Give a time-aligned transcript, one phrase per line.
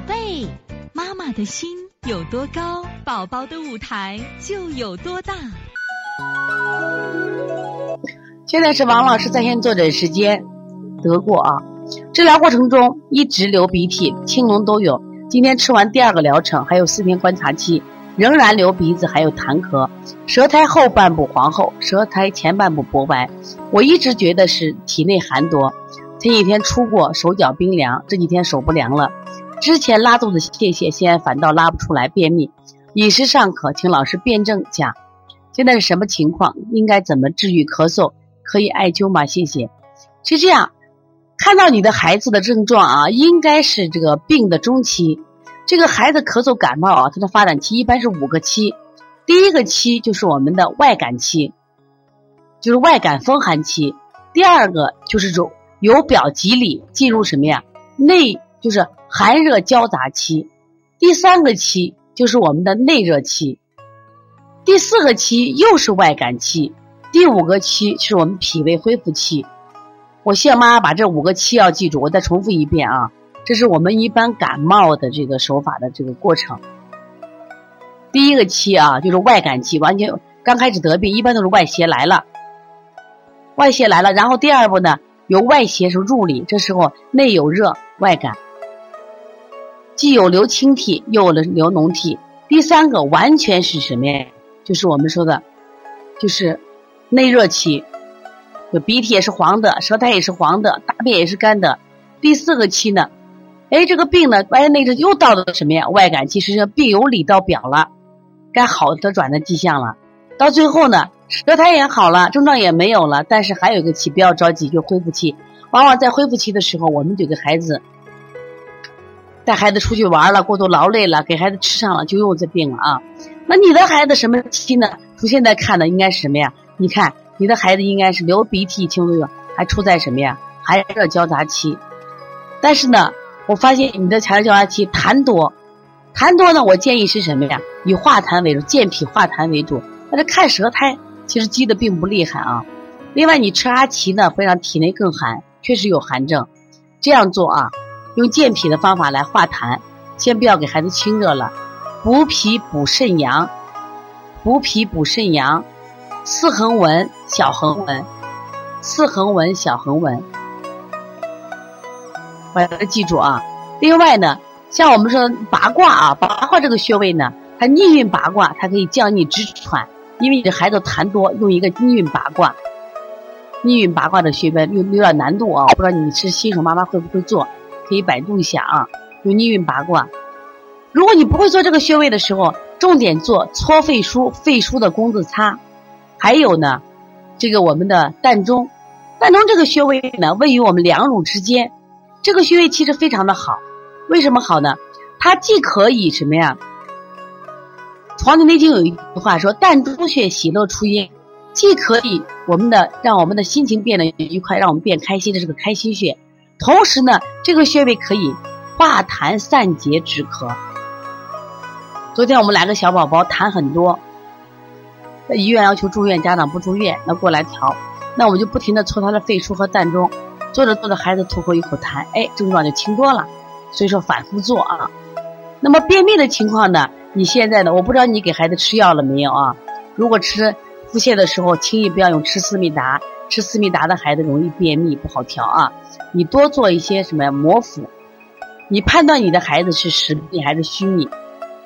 [0.00, 0.46] 宝贝，
[0.94, 1.68] 妈妈的心
[2.08, 5.34] 有多高，宝宝的舞台就有多大。
[8.46, 10.42] 现在是王老师在线坐诊时间，
[11.02, 11.62] 得过啊。
[12.14, 15.02] 治疗过程中一直流鼻涕、青脓都有。
[15.28, 17.82] 今天吃完第二个疗程，还有四天观察期，
[18.16, 19.90] 仍然流鼻子，还有痰咳。
[20.26, 23.28] 舌苔后半部黄厚，舌苔前半部薄白。
[23.70, 25.74] 我一直觉得是体内寒多。
[26.18, 29.10] 前几天出过，手脚冰凉，这几天手不凉了。
[29.60, 32.50] 之前拉肚子泄泻，现在反倒拉不出来，便秘，
[32.94, 34.94] 饮食尚可，请老师辩证讲。
[35.52, 36.54] 现在是什么情况？
[36.72, 38.12] 应该怎么治愈咳嗽？
[38.42, 39.26] 可以艾灸吗？
[39.26, 39.68] 谢谢。
[40.24, 40.70] 是这样，
[41.36, 45.20] 看到你的孩子的症状啊，应该是这个病的中期。
[45.66, 48.74] 这个孩子咳嗽感冒啊，它的发展期一般是五个期。
[49.26, 51.52] 第一个期就是我们的外感期，
[52.60, 53.94] 就是外感风寒期。
[54.32, 57.62] 第二个就是由由表及里进入什么呀？
[57.96, 60.48] 内就是寒热交杂期。
[60.98, 63.58] 第三个期就是我们的内热期。
[64.64, 66.72] 第四个期又是外感期。
[67.12, 69.44] 第五个期是我们脾胃恢复期，
[70.22, 72.00] 我希望妈妈把这五个期要记住。
[72.00, 73.10] 我再重复一遍啊，
[73.44, 76.60] 这是我们一般感冒的这个手法的这个过程。
[78.12, 82.24] 第一个期啊，就是外感期，完全刚开始得病，一般都是外邪来了，
[83.56, 84.12] 外邪来了。
[84.12, 88.36] 然后第二步呢，由外邪是入里，这时候内有热，外感，
[90.00, 92.18] 既有流清涕，又有了流脓涕。
[92.48, 94.24] 第三个完全是什么呀？
[94.64, 95.42] 就是我们说的，
[96.18, 96.58] 就是。
[97.10, 97.84] 内热期，
[98.72, 101.78] 就鼻涕也是黄的，舌苔也是黄的，大便也是干的。
[102.22, 103.10] 第四个期呢，
[103.68, 105.88] 哎，这个病呢，哎，内热又到了什么呀？
[105.90, 107.88] 外感期，实际上病由里到表了，
[108.54, 109.96] 该好的转的迹象了。
[110.38, 115.34] 到最后呢，舌苔也好了，症状也没有了，但是还有一个期，不要着急，就恢复期。
[115.72, 117.82] 往往在恢复期的时候，我们就给孩子
[119.44, 123.00] 带孩子出去玩了，过度劳累了，给孩子吃上了，就又这病了啊。
[123.46, 124.88] 那你的孩子什么期呢？
[125.16, 126.52] 从现在看呢应该是什么呀？
[126.76, 130.38] 你看，你的孩子应该是流鼻涕、清都有，还处在什么呀？
[130.62, 131.76] 寒热交杂期。
[132.60, 133.12] 但是呢，
[133.46, 135.52] 我发现你的寒热交杂期痰多，
[136.14, 137.60] 痰多呢，我建议是什么呀？
[137.84, 139.82] 以化痰为主，健脾化痰为主。
[140.10, 142.64] 但是看舌苔，其实积的并不厉害啊。
[143.14, 146.46] 另外，你吃阿奇呢，会让体内更寒，确实有寒症。
[147.00, 147.70] 这样做啊，
[148.14, 149.78] 用健脾的方法来化痰，
[150.16, 151.52] 先不要给孩子清热了，
[152.02, 153.48] 补脾补肾阳，
[154.42, 155.64] 补脾补肾阳。
[156.22, 158.04] 四横纹、小横纹，
[158.82, 160.22] 四横纹、小横纹，
[162.52, 163.42] 把它记住啊。
[163.80, 164.38] 另外呢，
[164.68, 169.88] 像我们说八卦啊，八卦这个穴位呢，它逆运八卦，它可以降逆直喘。
[170.18, 172.54] 因为你这孩子痰多，用一个逆运八卦，
[173.62, 175.66] 逆运八卦的穴位有有点难度啊。
[175.68, 177.48] 不知道你是新手妈妈会不会做？
[177.90, 178.86] 可以百度一下啊。
[179.22, 180.08] 就逆运八卦，
[180.92, 185.58] 如果你不会做这个穴位的时候，重点做搓肺腧，肺腧的工字擦。
[186.16, 186.80] 还有呢，
[187.36, 188.70] 这个我们的膻中，
[189.20, 191.70] 膻中这个穴位呢，位于我们两乳之间，
[192.22, 193.58] 这个穴位其实非常的好。
[194.08, 194.76] 为什么好呢？
[195.18, 196.56] 它既可以什么呀？
[198.24, 201.10] 《黄帝内经》有一句话说：“膻中穴，喜乐出焉。”
[201.52, 206.16] 既可以我们的让我们的心情变得愉快，让我们变开心的，这个开心穴。
[206.60, 208.34] 同时呢，这个穴位可以
[208.76, 210.54] 化痰散结止咳。
[212.14, 213.98] 昨天我们来个小宝宝，痰很多。
[215.26, 217.74] 在医院要求住院，家长不住院，那过来调，
[218.14, 220.10] 那我们就不停的搓他的肺腧和膻中，
[220.52, 223.26] 做着做着，孩子吐过一口痰，哎，症状就轻多了。
[223.72, 224.90] 所以说反复做啊。
[225.60, 226.90] 那么便秘的情况呢？
[227.14, 227.72] 你现在呢？
[227.72, 229.56] 我不知道你给孩子吃药了没有啊？
[229.94, 230.54] 如果吃
[230.88, 235.72] 腹泻的时候，轻易不要用吃思密达，吃思密达的孩子容易便秘，不好调啊。
[236.12, 237.30] 你多做一些什么呀？
[237.30, 237.88] 摩腹。
[238.68, 241.08] 你判断你的孩子是实秘还是虚秘，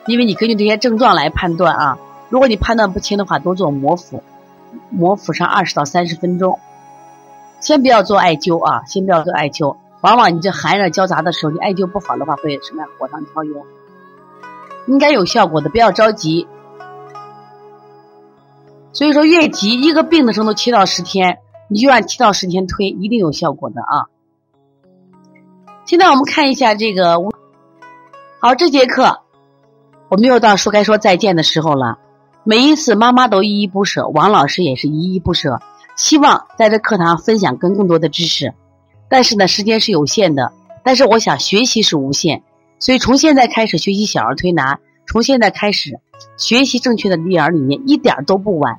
[0.07, 1.99] 因为你根据这些症状来判断啊。
[2.29, 4.23] 如果你判断不清的话，多做摩腹，
[4.91, 6.59] 摩腹上二十到三十分钟。
[7.61, 9.77] 先不要做艾灸啊，先不要做艾灸。
[10.03, 12.89] 往往你这寒热交杂的时候，你艾灸不好的话，会什么呀？
[12.99, 13.55] 火上浇油。
[14.87, 16.47] 应该有效果的，不要着急。
[18.93, 21.39] 所以说，越急一个病的时候都七到十天，
[21.69, 24.07] 你就按七到十天推，一定有效果的啊。
[25.87, 27.19] 现在我们看一下这个，
[28.41, 29.21] 好，这节课
[30.09, 31.99] 我们又到说该说再见的时候了。
[32.43, 35.61] 每一次妈妈都依依不舍，王老师也是依依不舍，
[35.97, 38.53] 希望在这课堂分享更更多的知识。
[39.09, 40.53] 但是呢，时间是有限的，
[40.83, 42.43] 但是我想学习是无限，
[42.79, 46.01] 所以从现在开始学习小儿推拿，从现在开始
[46.37, 48.79] 学习正确的育儿理念，一点都不晚。